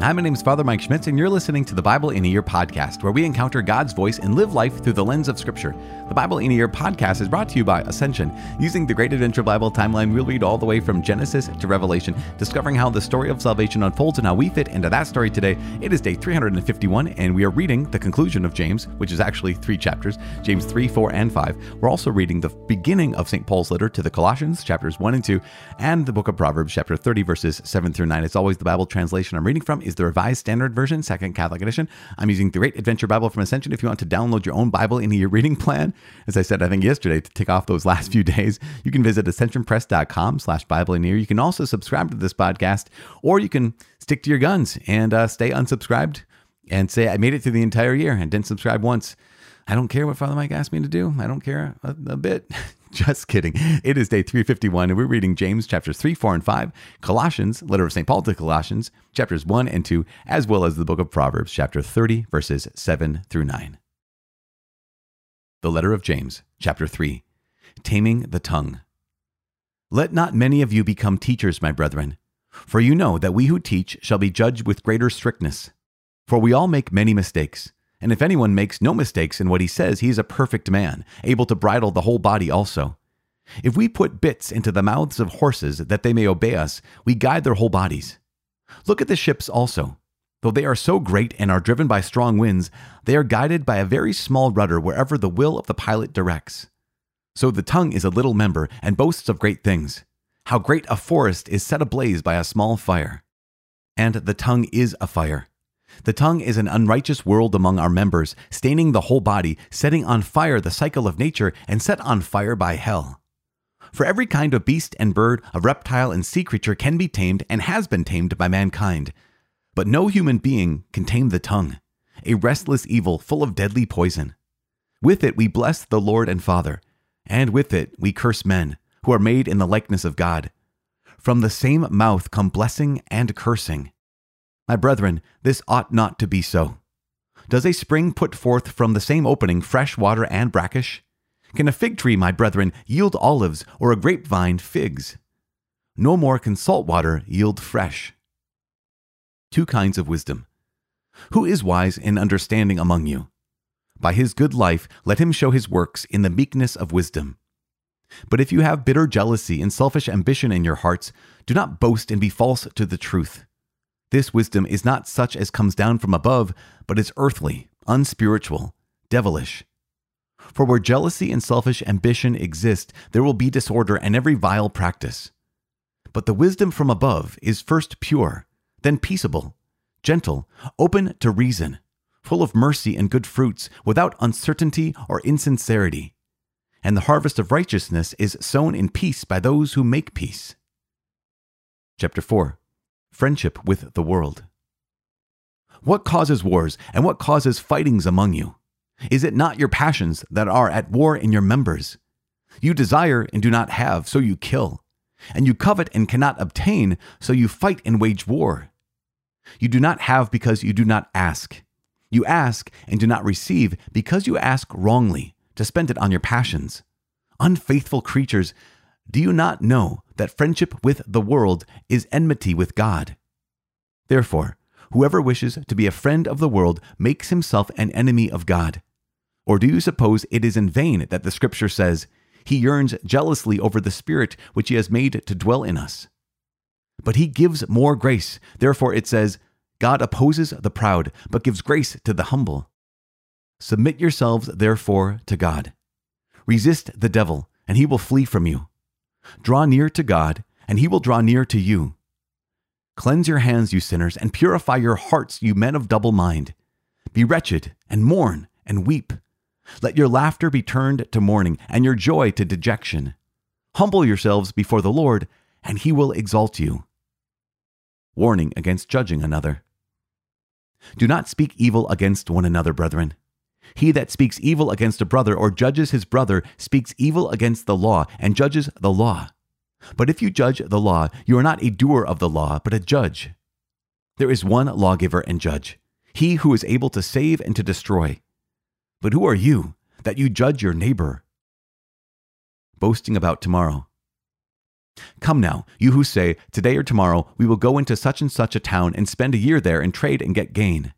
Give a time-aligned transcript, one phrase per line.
[0.00, 2.28] Hi, my name is Father Mike Schmitz, and you're listening to the Bible in a
[2.28, 5.74] Year podcast, where we encounter God's voice and live life through the lens of Scripture.
[6.08, 8.32] The Bible in a Year podcast is brought to you by Ascension.
[8.58, 12.14] Using the Great Adventure Bible timeline, we'll read all the way from Genesis to Revelation,
[12.38, 15.58] discovering how the story of salvation unfolds and how we fit into that story today.
[15.82, 19.52] It is day 351, and we are reading the conclusion of James, which is actually
[19.52, 21.74] three chapters James 3, 4, and 5.
[21.78, 23.46] We're also reading the beginning of St.
[23.46, 25.42] Paul's letter to the Colossians, chapters 1 and 2,
[25.78, 28.24] and the book of Proverbs, chapter 30, verses 7 through 9.
[28.24, 31.60] It's always the Bible translation I'm reading from is the Revised Standard Version, Second Catholic
[31.60, 31.88] Edition.
[32.16, 33.72] I'm using the Great Adventure Bible from Ascension.
[33.72, 35.92] If you want to download your own Bible into your reading plan,
[36.26, 39.02] as I said, I think yesterday to tick off those last few days, you can
[39.02, 42.86] visit ascensionpress.com slash Bible in You can also subscribe to this podcast,
[43.22, 46.22] or you can stick to your guns and uh, stay unsubscribed
[46.70, 49.16] and say, I made it through the entire year and didn't subscribe once.
[49.66, 51.14] I don't care what Father Mike asked me to do.
[51.18, 52.50] I don't care a, a bit.
[52.92, 53.52] Just kidding.
[53.84, 57.84] It is day 351, and we're reading James chapters 3, 4, and 5, Colossians, letter
[57.84, 58.04] of St.
[58.04, 61.82] Paul to Colossians, chapters 1 and 2, as well as the book of Proverbs, chapter
[61.82, 63.78] 30, verses 7 through 9.
[65.62, 67.22] The letter of James, chapter 3,
[67.84, 68.80] Taming the Tongue.
[69.92, 72.16] Let not many of you become teachers, my brethren,
[72.50, 75.70] for you know that we who teach shall be judged with greater strictness.
[76.26, 77.72] For we all make many mistakes.
[78.00, 81.04] And if anyone makes no mistakes in what he says, he is a perfect man,
[81.22, 82.96] able to bridle the whole body also.
[83.62, 87.14] If we put bits into the mouths of horses that they may obey us, we
[87.14, 88.18] guide their whole bodies.
[88.86, 89.98] Look at the ships also.
[90.42, 92.70] Though they are so great and are driven by strong winds,
[93.04, 96.68] they are guided by a very small rudder wherever the will of the pilot directs.
[97.36, 100.04] So the tongue is a little member and boasts of great things.
[100.46, 103.22] How great a forest is set ablaze by a small fire.
[103.96, 105.48] And the tongue is a fire
[106.04, 110.22] the tongue is an unrighteous world among our members, staining the whole body, setting on
[110.22, 113.20] fire the cycle of nature, and set on fire by hell.
[113.92, 117.44] For every kind of beast and bird, of reptile and sea creature can be tamed
[117.48, 119.12] and has been tamed by mankind.
[119.74, 121.78] But no human being can tame the tongue,
[122.24, 124.34] a restless evil full of deadly poison.
[125.02, 126.80] With it we bless the Lord and Father,
[127.26, 130.50] and with it we curse men, who are made in the likeness of God.
[131.18, 133.92] From the same mouth come blessing and cursing.
[134.70, 136.78] My brethren, this ought not to be so.
[137.48, 141.02] Does a spring put forth from the same opening fresh water and brackish?
[141.56, 145.18] Can a fig tree, my brethren, yield olives, or a grapevine figs?
[145.96, 148.14] No more can salt water yield fresh.
[149.50, 150.46] Two kinds of wisdom.
[151.32, 153.26] Who is wise in understanding among you?
[153.98, 157.38] By his good life, let him show his works in the meekness of wisdom.
[158.28, 161.12] But if you have bitter jealousy and selfish ambition in your hearts,
[161.44, 163.46] do not boast and be false to the truth.
[164.10, 166.52] This wisdom is not such as comes down from above,
[166.86, 168.74] but is earthly, unspiritual,
[169.08, 169.64] devilish.
[170.38, 175.30] For where jealousy and selfish ambition exist, there will be disorder and every vile practice.
[176.12, 178.46] But the wisdom from above is first pure,
[178.82, 179.56] then peaceable,
[180.02, 180.48] gentle,
[180.78, 181.78] open to reason,
[182.22, 186.14] full of mercy and good fruits, without uncertainty or insincerity.
[186.82, 190.56] And the harvest of righteousness is sown in peace by those who make peace.
[191.98, 192.59] Chapter 4
[193.12, 194.44] friendship with the world.
[195.82, 198.56] What causes wars and what causes fightings among you?
[199.10, 201.96] Is it not your passions that are at war in your members?
[202.60, 204.82] You desire and do not have, so you kill.
[205.34, 208.70] And you covet and cannot obtain, so you fight and wage war.
[209.58, 211.62] You do not have because you do not ask.
[212.10, 216.20] You ask and do not receive because you ask wrongly, to spend it on your
[216.20, 216.82] passions.
[217.38, 218.52] Unfaithful creatures,
[219.10, 223.16] do you not know that friendship with the world is enmity with God?
[224.08, 224.56] Therefore,
[224.92, 228.82] whoever wishes to be a friend of the world makes himself an enemy of God.
[229.46, 232.06] Or do you suppose it is in vain that the Scripture says,
[232.44, 236.08] He yearns jealously over the Spirit which He has made to dwell in us?
[237.02, 238.38] But He gives more grace.
[238.58, 239.38] Therefore, it says,
[239.80, 242.70] God opposes the proud, but gives grace to the humble.
[243.58, 245.72] Submit yourselves, therefore, to God.
[246.46, 248.68] Resist the devil, and he will flee from you.
[249.42, 251.94] Draw near to God, and he will draw near to you.
[252.96, 256.54] Cleanse your hands, you sinners, and purify your hearts, you men of double mind.
[257.12, 259.12] Be wretched, and mourn, and weep.
[259.82, 263.14] Let your laughter be turned to mourning, and your joy to dejection.
[263.76, 265.28] Humble yourselves before the Lord,
[265.62, 266.84] and he will exalt you.
[268.14, 269.62] Warning against judging another.
[270.96, 273.14] Do not speak evil against one another, brethren.
[273.74, 277.76] He that speaks evil against a brother or judges his brother speaks evil against the
[277.76, 279.28] law and judges the law.
[279.96, 282.74] But if you judge the law, you are not a doer of the law, but
[282.74, 283.30] a judge.
[284.18, 285.78] There is one lawgiver and judge,
[286.12, 288.20] he who is able to save and to destroy.
[289.00, 291.24] But who are you that you judge your neighbor?
[292.78, 293.86] Boasting about tomorrow.
[295.20, 298.54] Come now, you who say, Today or tomorrow we will go into such and such
[298.54, 300.92] a town and spend a year there and trade and get gain.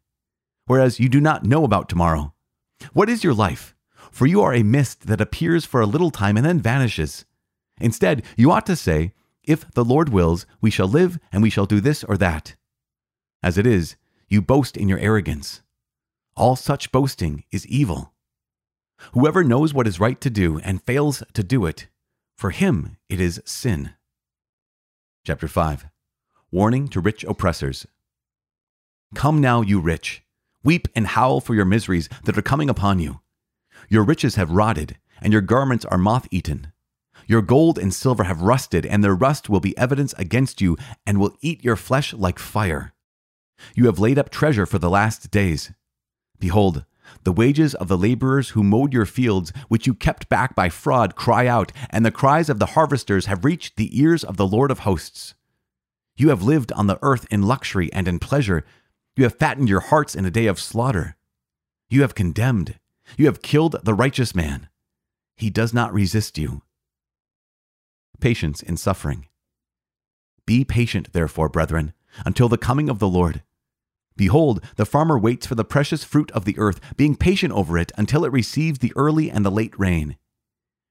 [0.66, 2.34] Whereas you do not know about tomorrow.
[2.92, 3.74] What is your life?
[4.10, 7.24] For you are a mist that appears for a little time and then vanishes.
[7.80, 9.12] Instead, you ought to say,
[9.42, 12.54] If the Lord wills, we shall live and we shall do this or that.
[13.42, 13.96] As it is,
[14.28, 15.62] you boast in your arrogance.
[16.36, 18.12] All such boasting is evil.
[19.12, 21.88] Whoever knows what is right to do and fails to do it,
[22.36, 23.94] for him it is sin.
[25.24, 25.86] Chapter 5
[26.50, 27.86] Warning to Rich Oppressors.
[29.14, 30.22] Come now, you rich,
[30.64, 33.20] weep and howl for your miseries that are coming upon you.
[33.88, 36.72] Your riches have rotted, and your garments are moth eaten.
[37.26, 40.76] Your gold and silver have rusted, and their rust will be evidence against you,
[41.06, 42.92] and will eat your flesh like fire.
[43.74, 45.72] You have laid up treasure for the last days.
[46.38, 46.84] Behold,
[47.24, 51.14] the wages of the laborers who mowed your fields, which you kept back by fraud,
[51.14, 54.70] cry out, and the cries of the harvesters have reached the ears of the Lord
[54.70, 55.34] of hosts.
[56.16, 58.64] You have lived on the earth in luxury and in pleasure.
[59.16, 61.16] You have fattened your hearts in a day of slaughter.
[61.90, 62.78] You have condemned.
[63.18, 64.68] You have killed the righteous man.
[65.36, 66.62] He does not resist you.
[68.20, 69.26] Patience in suffering.
[70.46, 71.92] Be patient, therefore, brethren,
[72.24, 73.42] until the coming of the Lord.
[74.16, 77.92] Behold, the farmer waits for the precious fruit of the earth, being patient over it
[77.96, 80.16] until it receives the early and the late rain.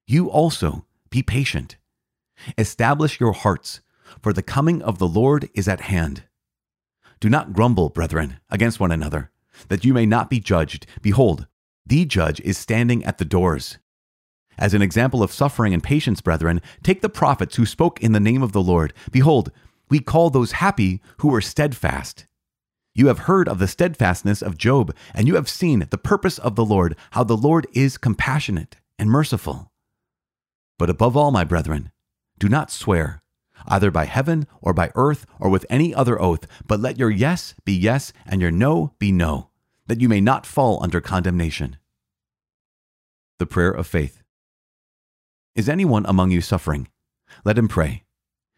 [0.07, 1.77] You also be patient.
[2.57, 3.81] Establish your hearts,
[4.21, 6.23] for the coming of the Lord is at hand.
[7.21, 9.29] Do not grumble, brethren, against one another,
[9.67, 10.87] that you may not be judged.
[11.03, 11.45] Behold,
[11.85, 13.77] the judge is standing at the doors.
[14.57, 18.19] As an example of suffering and patience, brethren, take the prophets who spoke in the
[18.19, 18.93] name of the Lord.
[19.11, 19.51] Behold,
[19.87, 22.25] we call those happy who are steadfast.
[22.95, 26.55] You have heard of the steadfastness of Job, and you have seen the purpose of
[26.55, 29.71] the Lord, how the Lord is compassionate and merciful.
[30.79, 31.91] But above all, my brethren,
[32.39, 33.20] do not swear,
[33.67, 37.53] either by heaven or by earth or with any other oath, but let your yes
[37.65, 39.49] be yes and your no be no,
[39.87, 41.77] that you may not fall under condemnation.
[43.39, 44.21] The Prayer of Faith.
[45.55, 46.87] Is anyone among you suffering?
[47.43, 48.03] Let him pray.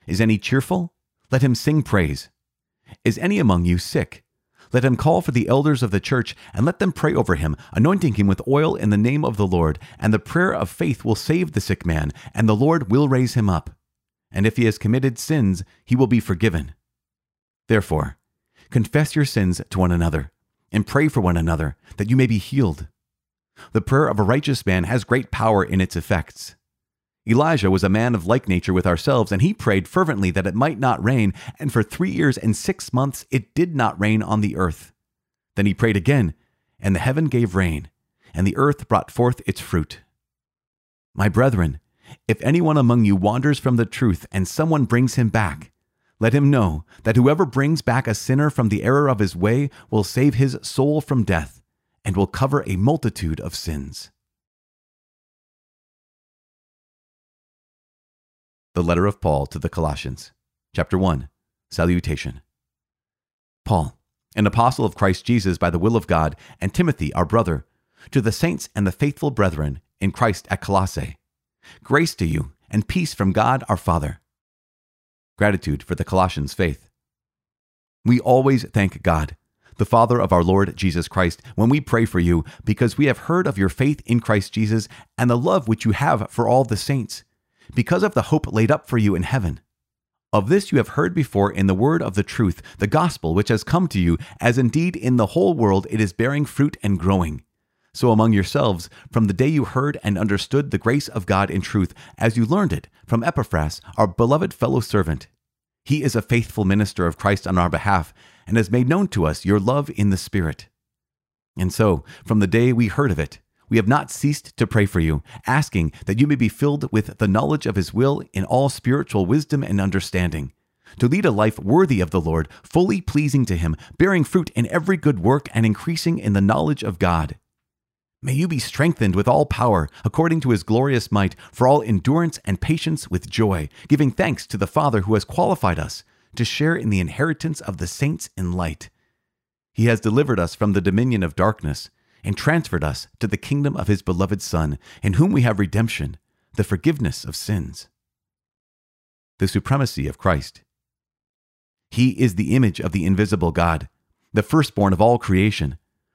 [0.05, 0.93] Is any cheerful?
[1.31, 2.29] Let him sing praise.
[3.03, 4.23] Is any among you sick?
[4.71, 7.55] Let him call for the elders of the church and let them pray over him,
[7.73, 9.79] anointing him with oil in the name of the Lord.
[9.99, 13.35] And the prayer of faith will save the sick man, and the Lord will raise
[13.35, 13.69] him up.
[14.33, 16.73] And if he has committed sins, he will be forgiven.
[17.67, 18.17] Therefore,
[18.71, 20.31] confess your sins to one another,
[20.71, 22.87] and pray for one another, that you may be healed.
[23.71, 26.55] The prayer of a righteous man has great power in its effects.
[27.27, 30.55] Elijah was a man of like nature with ourselves, and he prayed fervently that it
[30.55, 34.41] might not rain, and for three years and six months it did not rain on
[34.41, 34.91] the earth.
[35.55, 36.33] Then he prayed again,
[36.79, 37.89] and the heaven gave rain,
[38.33, 40.01] and the earth brought forth its fruit.
[41.13, 41.79] My brethren,
[42.27, 45.71] if anyone among you wanders from the truth and someone brings him back,
[46.19, 49.69] let him know that whoever brings back a sinner from the error of his way
[49.89, 51.61] will save his soul from death
[52.05, 54.11] and will cover a multitude of sins.
[58.75, 60.31] The letter of Paul to the Colossians,
[60.75, 61.29] chapter 1,
[61.69, 62.41] salutation.
[63.65, 63.97] Paul,
[64.35, 67.65] an apostle of Christ Jesus by the will of God, and Timothy, our brother,
[68.11, 71.17] to the saints and the faithful brethren in Christ at Colossae.
[71.83, 74.19] Grace to you and peace from God our Father.
[75.37, 76.89] Gratitude for the Colossians' faith.
[78.05, 79.35] We always thank God,
[79.77, 83.19] the Father of our Lord Jesus Christ, when we pray for you, because we have
[83.19, 84.87] heard of your faith in Christ Jesus
[85.17, 87.23] and the love which you have for all the saints
[87.73, 89.59] because of the hope laid up for you in heaven.
[90.31, 93.49] Of this you have heard before in the word of the truth, the gospel which
[93.49, 96.99] has come to you, as indeed in the whole world it is bearing fruit and
[96.99, 97.43] growing.
[97.93, 101.61] So among yourselves, from the day you heard and understood the grace of God in
[101.61, 105.27] truth, as you learned it from Epaphras, our beloved fellow servant.
[105.85, 108.13] He is a faithful minister of Christ on our behalf,
[108.47, 110.69] and has made known to us your love in the Spirit.
[111.55, 114.85] And so, from the day we heard of it, we have not ceased to pray
[114.87, 118.43] for you, asking that you may be filled with the knowledge of his will in
[118.43, 120.53] all spiritual wisdom and understanding,
[120.99, 124.67] to lead a life worthy of the Lord, fully pleasing to him, bearing fruit in
[124.67, 127.35] every good work and increasing in the knowledge of God.
[128.25, 132.39] May you be strengthened with all power, according to his glorious might, for all endurance
[132.45, 136.05] and patience with joy, giving thanks to the Father who has qualified us
[136.37, 138.89] to share in the inheritance of the saints in light.
[139.73, 141.89] He has delivered us from the dominion of darkness
[142.23, 146.15] and transferred us to the kingdom of his beloved Son, in whom we have redemption,
[146.55, 147.89] the forgiveness of sins.
[149.39, 150.61] The supremacy of Christ.
[151.91, 153.89] He is the image of the invisible God,
[154.31, 155.77] the firstborn of all creation.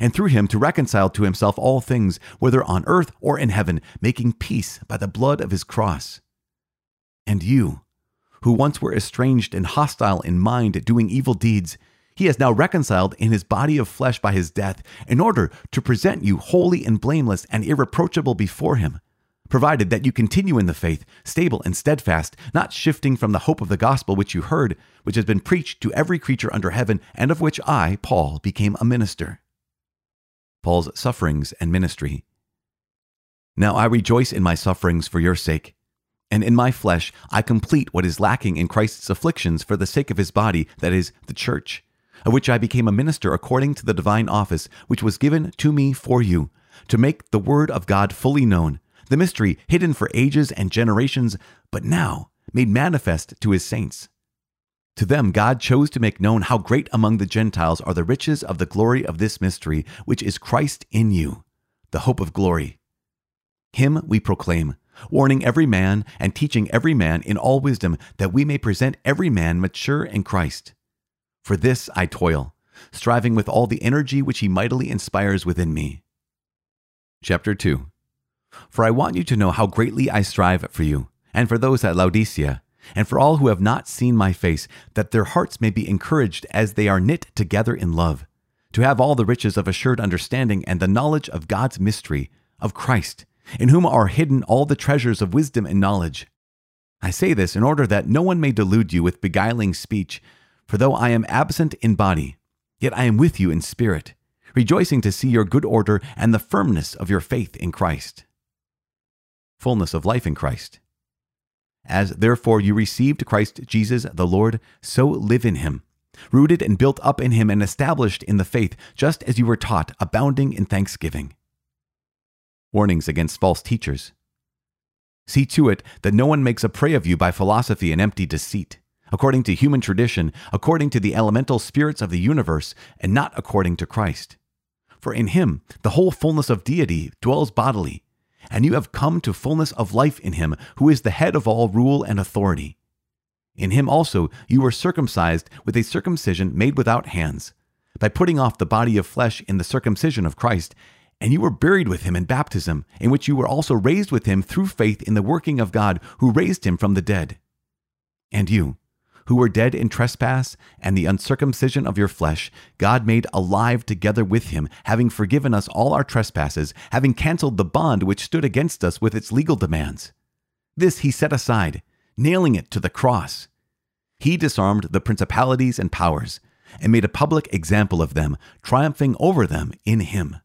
[0.00, 3.80] and through him to reconcile to himself all things, whether on earth or in heaven,
[4.00, 6.20] making peace by the blood of his cross.
[7.26, 7.80] And you,
[8.42, 11.76] who once were estranged and hostile in mind, doing evil deeds,
[12.14, 15.82] he has now reconciled in his body of flesh by his death, in order to
[15.82, 19.00] present you holy and blameless and irreproachable before him
[19.48, 23.60] provided that you continue in the faith, stable and steadfast, not shifting from the hope
[23.60, 27.00] of the gospel which you heard, which has been preached to every creature under heaven,
[27.14, 29.40] and of which I, Paul, became a minister.
[30.68, 32.26] Paul's sufferings and ministry.
[33.56, 35.74] Now I rejoice in my sufferings for your sake.
[36.30, 40.10] And in my flesh I complete what is lacking in Christ's afflictions for the sake
[40.10, 41.82] of his body, that is, the church,
[42.26, 45.72] of which I became a minister according to the divine office which was given to
[45.72, 46.50] me for you,
[46.88, 51.38] to make the word of God fully known the mystery hidden for ages and generations,
[51.70, 54.10] but now made manifest to his saints.
[54.98, 58.42] To them, God chose to make known how great among the Gentiles are the riches
[58.42, 61.44] of the glory of this mystery, which is Christ in you,
[61.92, 62.78] the hope of glory.
[63.72, 64.74] Him we proclaim,
[65.08, 69.30] warning every man and teaching every man in all wisdom, that we may present every
[69.30, 70.74] man mature in Christ.
[71.44, 72.56] For this I toil,
[72.90, 76.02] striving with all the energy which he mightily inspires within me.
[77.22, 77.86] Chapter 2
[78.68, 81.84] for I want you to know how greatly I strive for you, and for those
[81.84, 82.62] at Laodicea,
[82.94, 86.46] and for all who have not seen my face, that their hearts may be encouraged
[86.50, 88.26] as they are knit together in love,
[88.72, 92.30] to have all the riches of assured understanding and the knowledge of God's mystery,
[92.60, 93.26] of Christ,
[93.58, 96.26] in whom are hidden all the treasures of wisdom and knowledge.
[97.00, 100.22] I say this in order that no one may delude you with beguiling speech,
[100.66, 102.36] for though I am absent in body,
[102.78, 104.14] yet I am with you in spirit,
[104.54, 108.24] rejoicing to see your good order and the firmness of your faith in Christ
[109.58, 110.78] fullness of life in Christ.
[111.88, 115.82] As therefore you received Christ Jesus the Lord, so live in him,
[116.30, 119.56] rooted and built up in him and established in the faith, just as you were
[119.56, 121.34] taught, abounding in thanksgiving.
[122.72, 124.12] Warnings against false teachers.
[125.26, 128.26] See to it that no one makes a prey of you by philosophy and empty
[128.26, 128.78] deceit,
[129.10, 133.76] according to human tradition, according to the elemental spirits of the universe, and not according
[133.78, 134.36] to Christ.
[135.00, 138.02] For in him the whole fullness of deity dwells bodily
[138.50, 141.46] and you have come to fullness of life in him, who is the head of
[141.46, 142.76] all rule and authority.
[143.56, 147.52] In him also you were circumcised with a circumcision made without hands,
[147.98, 150.74] by putting off the body of flesh in the circumcision of Christ,
[151.20, 154.26] and you were buried with him in baptism, in which you were also raised with
[154.26, 157.38] him through faith in the working of God who raised him from the dead.
[158.30, 158.77] And you,
[159.28, 164.24] who were dead in trespass and the uncircumcision of your flesh, God made alive together
[164.24, 168.82] with him, having forgiven us all our trespasses, having canceled the bond which stood against
[168.82, 170.12] us with its legal demands.
[170.78, 171.82] This he set aside,
[172.16, 173.48] nailing it to the cross.
[174.18, 176.40] He disarmed the principalities and powers,
[176.80, 180.36] and made a public example of them, triumphing over them in him.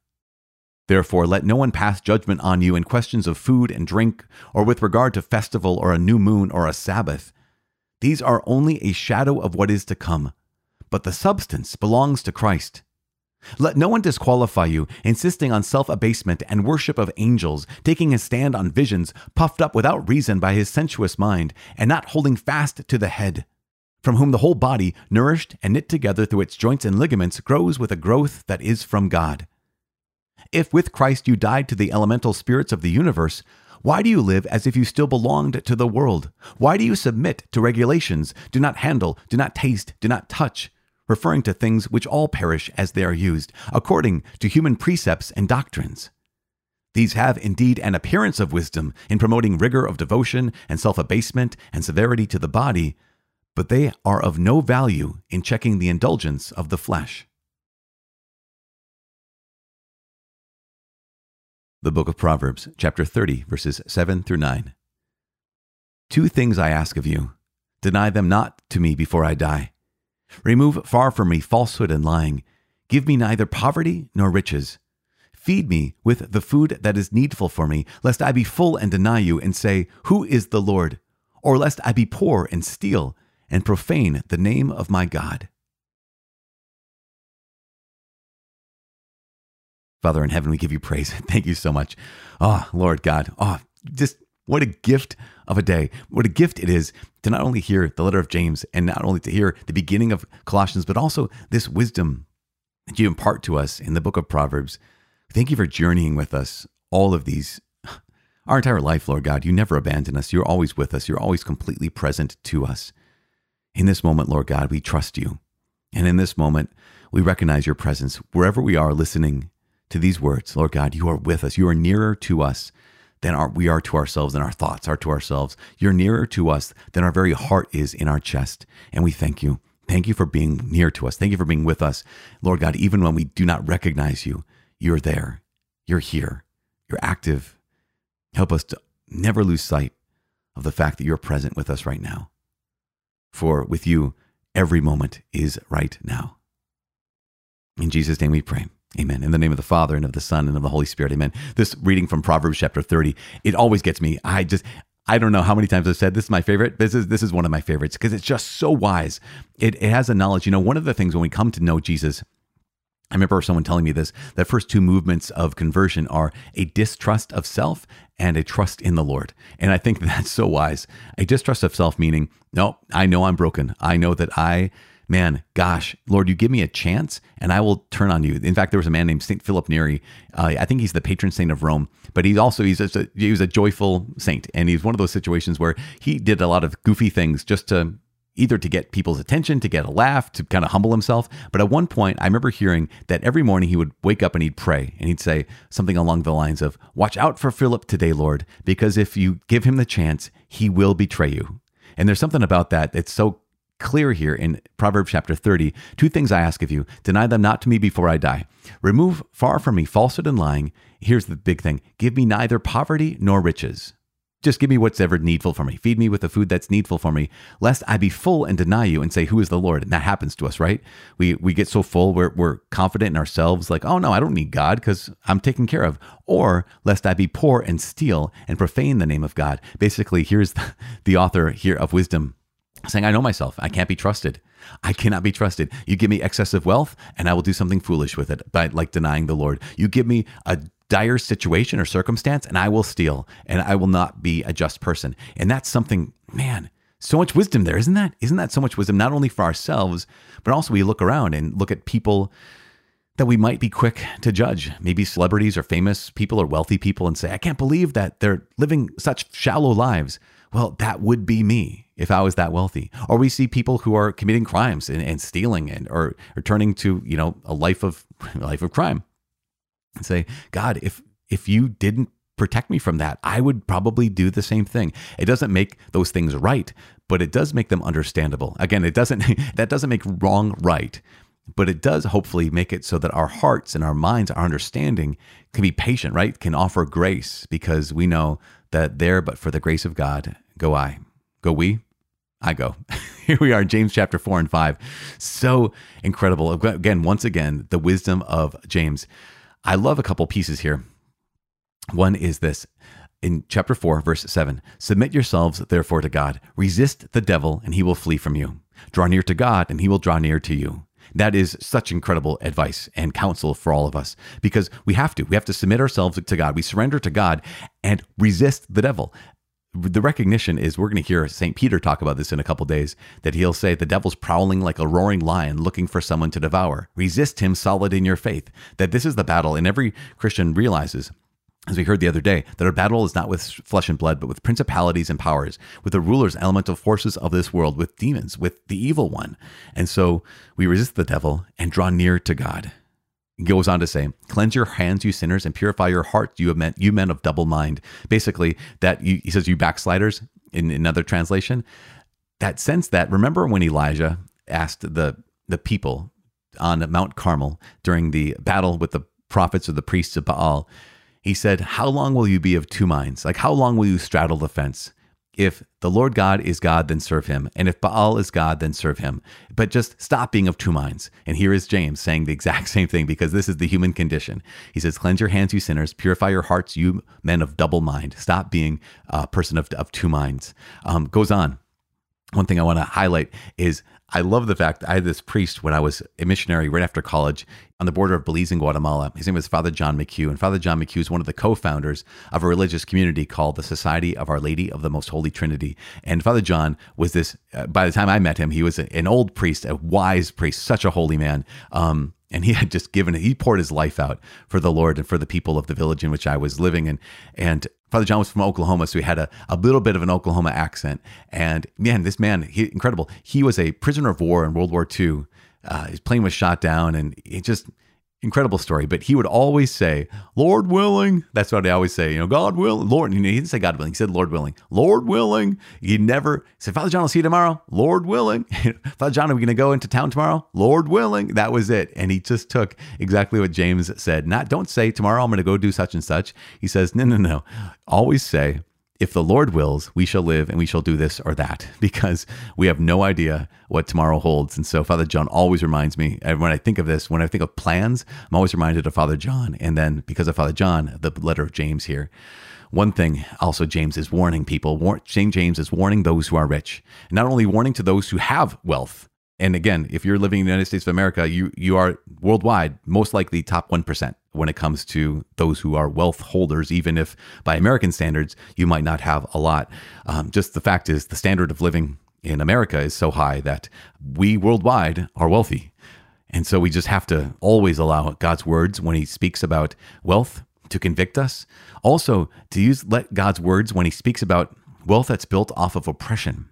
[0.89, 4.65] Therefore, let no one pass judgment on you in questions of food and drink, or
[4.65, 7.31] with regard to festival or a new moon or a Sabbath
[8.03, 10.33] these are only a shadow of what is to come,
[10.89, 12.83] but the substance belongs to Christ.
[13.57, 18.17] Let no one disqualify you, insisting on self abasement and worship of angels, taking a
[18.17, 22.85] stand on visions, puffed up without reason by his sensuous mind, and not holding fast
[22.89, 23.45] to the head,
[24.03, 27.79] from whom the whole body, nourished and knit together through its joints and ligaments, grows
[27.79, 29.47] with a growth that is from God.
[30.51, 33.43] If with Christ you died to the elemental spirits of the universe,
[33.83, 36.31] why do you live as if you still belonged to the world?
[36.57, 38.33] Why do you submit to regulations?
[38.49, 40.71] Do not handle, do not taste, do not touch,
[41.09, 45.49] referring to things which all perish as they are used, according to human precepts and
[45.49, 46.11] doctrines.
[46.93, 51.57] These have indeed an appearance of wisdom in promoting rigor of devotion and self abasement
[51.73, 52.95] and severity to the body,
[53.53, 57.27] but they are of no value in checking the indulgence of the flesh.
[61.83, 64.73] The book of Proverbs, chapter 30, verses 7 through 9.
[66.09, 67.33] Two things I ask of you.
[67.81, 69.73] Deny them not to me before I die.
[70.45, 72.43] Remove far from me falsehood and lying.
[72.87, 74.79] Give me neither poverty nor riches.
[75.35, 78.89] Feed me with the food that is needful for me, lest I be full and
[78.89, 81.01] deny you and say, Who is the Lord?
[81.41, 83.13] Or lest I be poor and steal
[83.49, 85.49] and profane the name of my God.
[90.03, 91.13] Father in heaven, we give you praise.
[91.29, 91.95] Thank you so much.
[92.41, 93.31] Oh, Lord God.
[93.39, 93.59] Oh,
[93.91, 95.15] just What a gift
[95.47, 95.89] of a day.
[96.09, 96.91] What a gift it is
[97.23, 100.11] to not only hear the letter of James and not only to hear the beginning
[100.11, 102.25] of Colossians, but also this wisdom
[102.85, 104.77] that you impart to us in the book of Proverbs.
[105.31, 107.61] Thank you for journeying with us all of these,
[108.45, 109.45] our entire life, Lord God.
[109.45, 110.33] You never abandon us.
[110.33, 111.07] You're always with us.
[111.07, 112.91] You're always completely present to us.
[113.73, 115.39] In this moment, Lord God, we trust you.
[115.95, 116.73] And in this moment,
[117.09, 119.49] we recognize your presence wherever we are listening
[119.93, 120.55] to these words.
[120.55, 121.55] Lord God, you are with us.
[121.55, 122.71] You are nearer to us
[123.21, 125.55] than our, we are to ourselves, and our thoughts are to ourselves.
[125.77, 128.65] You're nearer to us than our very heart is in our chest.
[128.91, 129.59] And we thank you.
[129.87, 131.15] Thank you for being near to us.
[131.15, 132.03] Thank you for being with us.
[132.41, 134.43] Lord God, even when we do not recognize you,
[134.79, 135.41] you're there.
[135.85, 136.43] You're here.
[136.89, 137.55] You're active.
[138.33, 139.93] Help us to never lose sight
[140.55, 142.31] of the fact that you're present with us right now.
[143.31, 144.15] For with you,
[144.55, 146.37] every moment is right now.
[147.79, 148.65] In Jesus' name we pray.
[148.99, 149.23] Amen.
[149.23, 151.11] In the name of the Father and of the Son and of the Holy Spirit.
[151.11, 151.33] Amen.
[151.55, 154.19] This reading from Proverbs chapter 30, it always gets me.
[154.23, 154.63] I just,
[155.07, 156.77] I don't know how many times I've said this is my favorite.
[156.77, 159.19] This is this is one of my favorites because it's just so wise.
[159.57, 160.45] It, it has a knowledge.
[160.45, 162.23] You know, one of the things when we come to know Jesus,
[163.09, 167.33] I remember someone telling me this that first two movements of conversion are a distrust
[167.33, 167.87] of self
[168.19, 169.33] and a trust in the Lord.
[169.57, 170.85] And I think that's so wise.
[171.17, 173.75] A distrust of self meaning, no, I know I'm broken.
[173.79, 174.69] I know that I
[175.13, 178.39] man, gosh, Lord, you give me a chance and I will turn on you.
[178.41, 179.43] In fact, there was a man named St.
[179.43, 180.01] Philip Neri.
[180.33, 183.29] Uh, I think he's the patron saint of Rome, but he's also, he's a, he
[183.29, 184.47] was a joyful saint.
[184.55, 187.67] And he's one of those situations where he did a lot of goofy things just
[187.67, 187.93] to
[188.35, 191.29] either to get people's attention, to get a laugh, to kind of humble himself.
[191.51, 194.41] But at one point, I remember hearing that every morning he would wake up and
[194.41, 198.13] he'd pray and he'd say something along the lines of, Watch out for Philip today,
[198.13, 201.61] Lord, because if you give him the chance, he will betray you.
[201.95, 203.42] And there's something about that that's so
[203.83, 205.73] clear here in Proverbs chapter 30.
[205.97, 208.45] Two things I ask of you deny them not to me before I die.
[208.81, 210.71] Remove far from me falsehood and lying.
[210.99, 213.93] Here's the big thing give me neither poverty nor riches.
[214.41, 215.77] Just give me what's ever needful for me.
[215.77, 217.29] Feed me with the food that's needful for me,
[217.61, 219.83] lest I be full and deny you and say, Who is the Lord?
[219.83, 220.81] And that happens to us, right?
[221.17, 224.33] We we get so full, we're, we're confident in ourselves, like, Oh, no, I don't
[224.33, 225.97] need God because I'm taken care of.
[226.25, 229.61] Or lest I be poor and steal and profane the name of God.
[229.79, 232.35] Basically, here's the, the author here of wisdom
[232.87, 233.55] saying, I know myself.
[233.59, 234.41] I can't be trusted.
[234.83, 235.71] I cannot be trusted.
[235.85, 238.91] You give me excessive wealth, and I will do something foolish with it, by like
[238.91, 239.61] denying the Lord.
[239.77, 243.87] You give me a dire situation or circumstance, and I will steal, and I will
[243.87, 245.15] not be a just person.
[245.37, 246.69] And that's something, man,
[246.99, 248.15] so much wisdom there, isn't that?
[248.21, 250.07] Isn't that so much wisdom, not only for ourselves,
[250.43, 252.31] but also we look around and look at people
[253.17, 257.07] that we might be quick to judge, maybe celebrities or famous people or wealthy people,
[257.07, 260.19] and say, I can't believe that they're living such shallow lives.
[260.51, 262.89] Well, that would be me if I was that wealthy.
[263.07, 266.73] Or we see people who are committing crimes and, and stealing and or, or turning
[266.75, 269.03] to, you know, a life of a life of crime.
[269.95, 274.29] And say, God, if if you didn't protect me from that, I would probably do
[274.29, 274.91] the same thing.
[275.19, 276.73] It doesn't make those things right,
[277.07, 278.57] but it does make them understandable.
[278.59, 279.23] Again, it doesn't
[279.55, 280.99] that doesn't make wrong right,
[281.55, 285.17] but it does hopefully make it so that our hearts and our minds, our understanding
[285.53, 286.39] can be patient, right?
[286.39, 288.39] Can offer grace because we know
[288.71, 290.97] that there, but for the grace of God, go I.
[291.43, 291.79] Go we?
[292.41, 292.75] I go.
[293.27, 294.77] Here we are, James chapter 4 and 5.
[295.17, 296.51] So incredible.
[296.53, 299.07] Again, once again, the wisdom of James.
[299.63, 300.83] I love a couple pieces here.
[301.91, 302.65] One is this
[303.21, 306.39] in chapter 4, verse 7 Submit yourselves, therefore, to God.
[306.55, 308.59] Resist the devil, and he will flee from you.
[308.91, 310.85] Draw near to God, and he will draw near to you.
[311.15, 315.23] That is such incredible advice and counsel for all of us because we have to.
[315.23, 316.55] We have to submit ourselves to God.
[316.55, 317.41] We surrender to God
[317.83, 319.13] and resist the devil
[319.73, 321.55] the recognition is we're going to hear St.
[321.55, 324.79] Peter talk about this in a couple days that he'll say the devil's prowling like
[324.79, 326.89] a roaring lion looking for someone to devour.
[326.95, 328.49] Resist him solid in your faith.
[328.77, 331.11] That this is the battle and every Christian realizes
[331.65, 334.19] as we heard the other day, that our battle is not with flesh and blood,
[334.19, 338.37] but with principalities and powers, with the rulers, elemental forces of this world, with demons,
[338.37, 339.37] with the evil one.
[339.73, 340.23] And so
[340.57, 342.73] we resist the devil and draw near to God.
[343.37, 346.53] He goes on to say, "Cleanse your hands, you sinners, and purify your hearts, you
[346.53, 351.01] men, you men of double mind." Basically, that you, he says, "You backsliders." In another
[351.01, 351.63] translation,
[352.39, 355.17] that sense that remember when Elijah asked the
[355.47, 356.11] the people
[356.59, 360.69] on Mount Carmel during the battle with the prophets or the priests of Baal,
[361.21, 363.25] he said, "How long will you be of two minds?
[363.25, 364.93] Like how long will you straddle the fence?"
[365.33, 367.49] If the Lord God is God, then serve him.
[367.55, 369.21] And if Baal is God, then serve him.
[369.55, 371.09] But just stop being of two minds.
[371.25, 374.43] And here is James saying the exact same thing because this is the human condition.
[374.73, 375.93] He says, Cleanse your hands, you sinners.
[375.93, 378.15] Purify your hearts, you men of double mind.
[378.17, 380.53] Stop being a person of, of two minds.
[380.85, 381.57] Um, goes on.
[382.33, 385.63] One thing I want to highlight is I love the fact I had this priest
[385.63, 387.47] when I was a missionary right after college
[387.83, 389.11] on the border of Belize and Guatemala.
[389.13, 390.29] His name was Father John McHugh.
[390.29, 393.57] And Father John McHugh is one of the co founders of a religious community called
[393.57, 395.75] the Society of Our Lady of the Most Holy Trinity.
[396.01, 399.05] And Father John was this, uh, by the time I met him, he was an
[399.05, 401.43] old priest, a wise priest, such a holy man.
[401.73, 404.17] Um, and he had just given he poured his life out
[404.47, 406.87] for the Lord and for the people of the village in which I was living.
[406.87, 406.99] And,
[407.35, 410.09] and Father John was from Oklahoma, so he had a, a little bit of an
[410.09, 411.01] Oklahoma accent.
[411.33, 413.09] And man, this man, he, incredible.
[413.21, 415.25] He was a prisoner of war in World War II.
[415.63, 417.67] Uh, his plane was shot down, and he just
[418.23, 418.85] incredible story.
[418.85, 421.25] But he would always say, Lord willing.
[421.33, 422.13] That's what I always say.
[422.13, 423.91] You know, God will, Lord, you know, he didn't say God willing.
[423.91, 424.55] He said Lord willing.
[424.71, 425.59] Lord willing.
[425.81, 427.61] He never he said, Father John, I'll see you tomorrow.
[427.69, 428.45] Lord willing.
[428.97, 430.47] Father John, are we going to go into town tomorrow?
[430.53, 431.27] Lord willing.
[431.27, 431.91] That was it.
[431.95, 434.27] And he just took exactly what James said.
[434.27, 436.33] Not don't say tomorrow I'm going to go do such and such.
[436.59, 437.43] He says, no, no, no.
[437.87, 438.61] Always say,
[439.03, 442.25] if the Lord wills, we shall live and we shall do this or that because
[442.55, 444.55] we have no idea what tomorrow holds.
[444.55, 447.27] And so Father John always reminds me, and when I think of this, when I
[447.27, 449.55] think of plans, I'm always reminded of Father John.
[449.59, 452.09] And then because of Father John, the letter of James here.
[452.71, 454.99] One thing also, James is warning people.
[455.05, 455.33] St.
[455.33, 459.09] James is warning those who are rich, not only warning to those who have wealth,
[459.37, 462.77] and again, if you're living in the United States of America, you you are worldwide
[462.85, 466.71] most likely top one percent when it comes to those who are wealth holders.
[466.71, 469.69] Even if by American standards you might not have a lot,
[470.05, 473.69] um, just the fact is the standard of living in America is so high that
[474.15, 475.71] we worldwide are wealthy,
[476.29, 480.43] and so we just have to always allow God's words when He speaks about wealth
[480.69, 481.45] to convict us.
[481.83, 485.87] Also, to use let God's words when He speaks about wealth that's built off of
[485.87, 486.49] oppression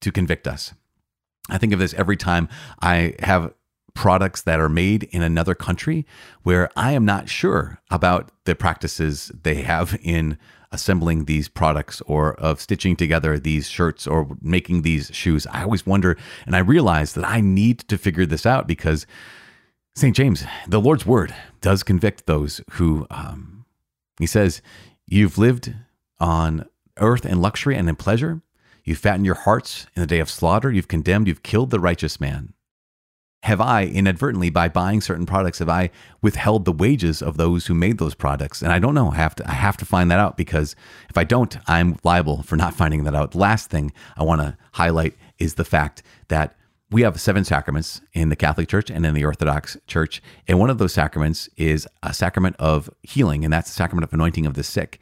[0.00, 0.74] to convict us.
[1.50, 2.48] I think of this every time
[2.80, 3.52] I have
[3.98, 6.06] products that are made in another country
[6.44, 10.38] where I am not sure about the practices they have in
[10.70, 15.48] assembling these products or of stitching together these shirts or making these shoes.
[15.48, 19.04] I always wonder, and I realize that I need to figure this out because
[19.96, 20.14] St.
[20.14, 23.64] James, the Lord's word, does convict those who, um,
[24.20, 24.62] he says,
[25.08, 25.74] you've lived
[26.20, 28.42] on earth in luxury and in pleasure
[28.84, 30.70] you fatten your hearts in the day of slaughter.
[30.70, 32.54] You've condemned, you've killed the righteous man.
[33.44, 35.90] Have I, inadvertently, by buying certain products, have I
[36.22, 38.62] withheld the wages of those who made those products?
[38.62, 39.10] And I don't know.
[39.10, 40.74] I have to, I have to find that out because
[41.08, 43.34] if I don't, I'm liable for not finding that out.
[43.34, 46.56] Last thing I want to highlight is the fact that
[46.90, 50.22] we have seven sacraments in the Catholic Church and in the Orthodox Church.
[50.46, 54.12] And one of those sacraments is a sacrament of healing, and that's the sacrament of
[54.12, 54.98] anointing of the sick.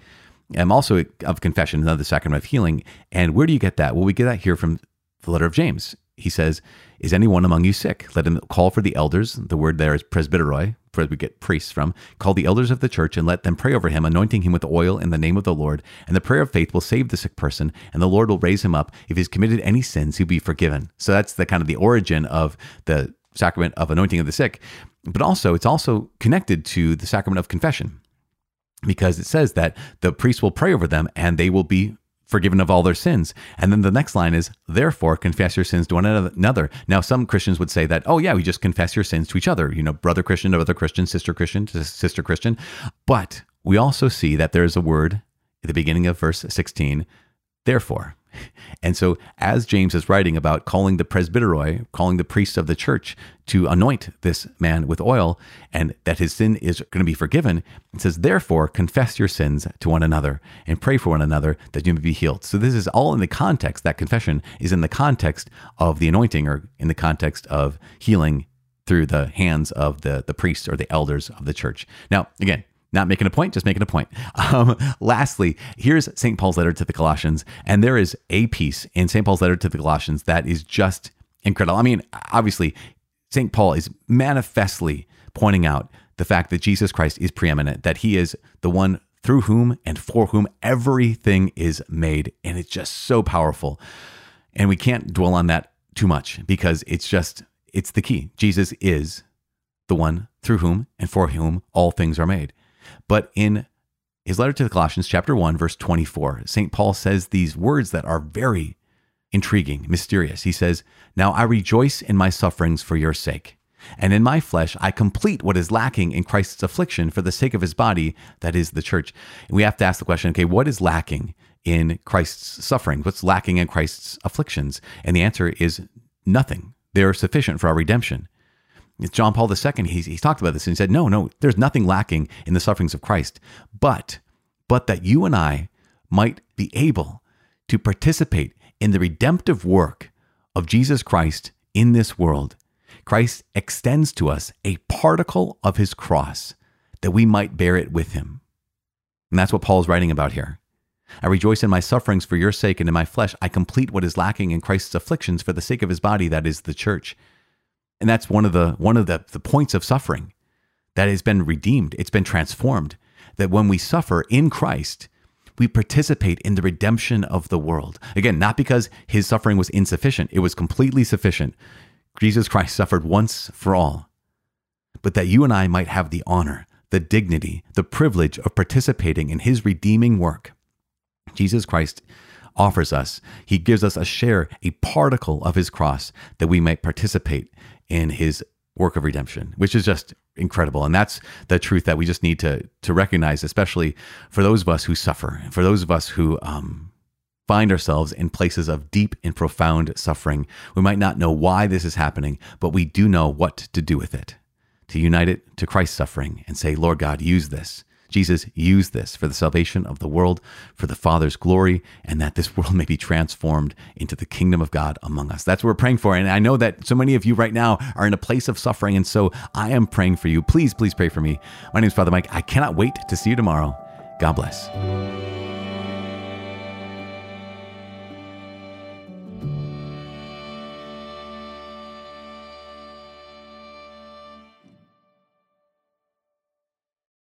[0.57, 2.83] I'm also of confession, another sacrament of healing.
[3.11, 3.94] And where do you get that?
[3.94, 4.81] Well, we get that here from
[5.22, 5.96] the letter of James.
[6.16, 6.61] He says,
[6.98, 8.14] Is anyone among you sick?
[8.16, 9.35] Let him call for the elders.
[9.35, 11.94] The word there is presbyteroi, where we get priests from.
[12.18, 14.64] Call the elders of the church and let them pray over him, anointing him with
[14.64, 15.82] oil in the name of the Lord.
[16.06, 18.64] And the prayer of faith will save the sick person, and the Lord will raise
[18.64, 18.92] him up.
[19.09, 20.90] If he's committed any sins, he'll be forgiven.
[20.96, 22.56] So that's the kind of the origin of
[22.87, 24.61] the sacrament of anointing of the sick.
[25.04, 28.00] But also, it's also connected to the sacrament of confession
[28.87, 32.60] because it says that the priest will pray over them and they will be forgiven
[32.60, 33.32] of all their sins.
[33.56, 36.70] And then the next line is, therefore, confess your sins to one another.
[36.88, 39.48] Now, some Christians would say that, oh, yeah, we just confess your sins to each
[39.48, 42.58] other, you know, brother Christian to other Christian, sister Christian to sister Christian.
[43.06, 45.22] But we also see that there's a word
[45.62, 47.06] at the beginning of verse 16,
[47.64, 48.15] therefore.
[48.83, 52.75] And so, as James is writing about calling the presbyteroi, calling the priests of the
[52.75, 55.38] church to anoint this man with oil,
[55.72, 57.62] and that his sin is going to be forgiven,
[57.94, 61.87] it says, Therefore, confess your sins to one another and pray for one another that
[61.87, 62.44] you may be healed.
[62.44, 66.09] So, this is all in the context, that confession is in the context of the
[66.09, 68.46] anointing or in the context of healing
[68.87, 71.87] through the hands of the, the priests or the elders of the church.
[72.11, 72.64] Now, again,
[72.96, 74.09] not making a point, just making a point.
[74.52, 76.38] Um, lastly, here's St.
[76.38, 77.44] Paul's letter to the Colossians.
[77.64, 79.24] And there is a piece in St.
[79.24, 81.11] Paul's letter to the Colossians that is just
[81.42, 81.78] incredible.
[81.78, 82.74] I mean, obviously,
[83.30, 83.52] St.
[83.52, 88.37] Paul is manifestly pointing out the fact that Jesus Christ is preeminent, that he is
[88.62, 92.32] the one through whom and for whom everything is made.
[92.44, 93.80] And it's just so powerful.
[94.54, 98.30] And we can't dwell on that too much because it's just, it's the key.
[98.37, 99.22] Jesus is
[99.88, 102.52] the one through whom and for whom all things are made.
[103.09, 103.66] But in
[104.25, 106.72] his letter to the Colossians, chapter 1, verse 24, St.
[106.72, 108.77] Paul says these words that are very
[109.33, 110.42] intriguing, mysterious.
[110.42, 110.83] He says,
[111.14, 113.57] Now I rejoice in my sufferings for your sake.
[113.99, 117.55] And in my flesh, I complete what is lacking in Christ's affliction for the sake
[117.55, 119.12] of his body, that is the church.
[119.49, 123.03] And we have to ask the question okay, what is lacking in Christ's suffering?
[123.03, 124.81] What's lacking in Christ's afflictions?
[125.05, 125.83] And the answer is
[126.25, 126.75] nothing.
[126.94, 128.29] They are sufficient for our redemption.
[129.11, 131.87] John Paul II, he's, he's talked about this and he said, no, no, there's nothing
[131.87, 133.40] lacking in the sufferings of Christ,
[133.78, 134.20] but,
[134.68, 135.68] but that you and I
[136.11, 137.22] might be able
[137.68, 140.11] to participate in the redemptive work
[140.54, 142.56] of Jesus Christ in this world,
[143.04, 146.54] Christ extends to us a particle of his cross
[147.02, 148.40] that we might bear it with him.
[149.30, 150.61] And that's what Paul's writing about here.
[151.22, 154.04] I rejoice in my sufferings for your sake, and in my flesh I complete what
[154.04, 157.16] is lacking in Christ's afflictions for the sake of his body, that is the church.
[158.00, 160.32] And that's one of the one of the, the points of suffering
[160.94, 161.94] that has been redeemed.
[161.98, 162.96] It's been transformed.
[163.37, 165.09] That when we suffer in Christ,
[165.59, 167.98] we participate in the redemption of the world.
[168.14, 171.54] Again, not because his suffering was insufficient, it was completely sufficient.
[172.18, 174.09] Jesus Christ suffered once for all,
[175.02, 179.28] but that you and I might have the honor, the dignity, the privilege of participating
[179.28, 180.52] in his redeeming work.
[181.35, 182.02] Jesus Christ
[182.56, 186.82] offers us, he gives us a share, a particle of his cross, that we might
[186.82, 187.52] participate
[187.88, 188.44] in his
[188.77, 190.85] work of redemption, which is just incredible.
[190.85, 193.96] And that's the truth that we just need to to recognize, especially
[194.31, 196.92] for those of us who suffer, for those of us who um,
[197.46, 200.46] find ourselves in places of deep and profound suffering.
[200.75, 203.96] We might not know why this is happening, but we do know what to do
[203.96, 204.37] with it.
[204.88, 207.85] To unite it to Christ's suffering and say, Lord God, use this
[208.16, 210.40] Jesus used this for the salvation of the world,
[210.74, 214.70] for the Father's glory, and that this world may be transformed into the kingdom of
[214.70, 215.44] God among us.
[215.44, 216.16] That's what we're praying for.
[216.16, 218.59] And I know that so many of you right now are in a place of
[218.59, 218.96] suffering.
[218.96, 220.40] And so I am praying for you.
[220.40, 221.38] Please, please pray for me.
[221.74, 222.35] My name is Father Mike.
[222.35, 223.76] I cannot wait to see you tomorrow.
[224.18, 225.36] God bless.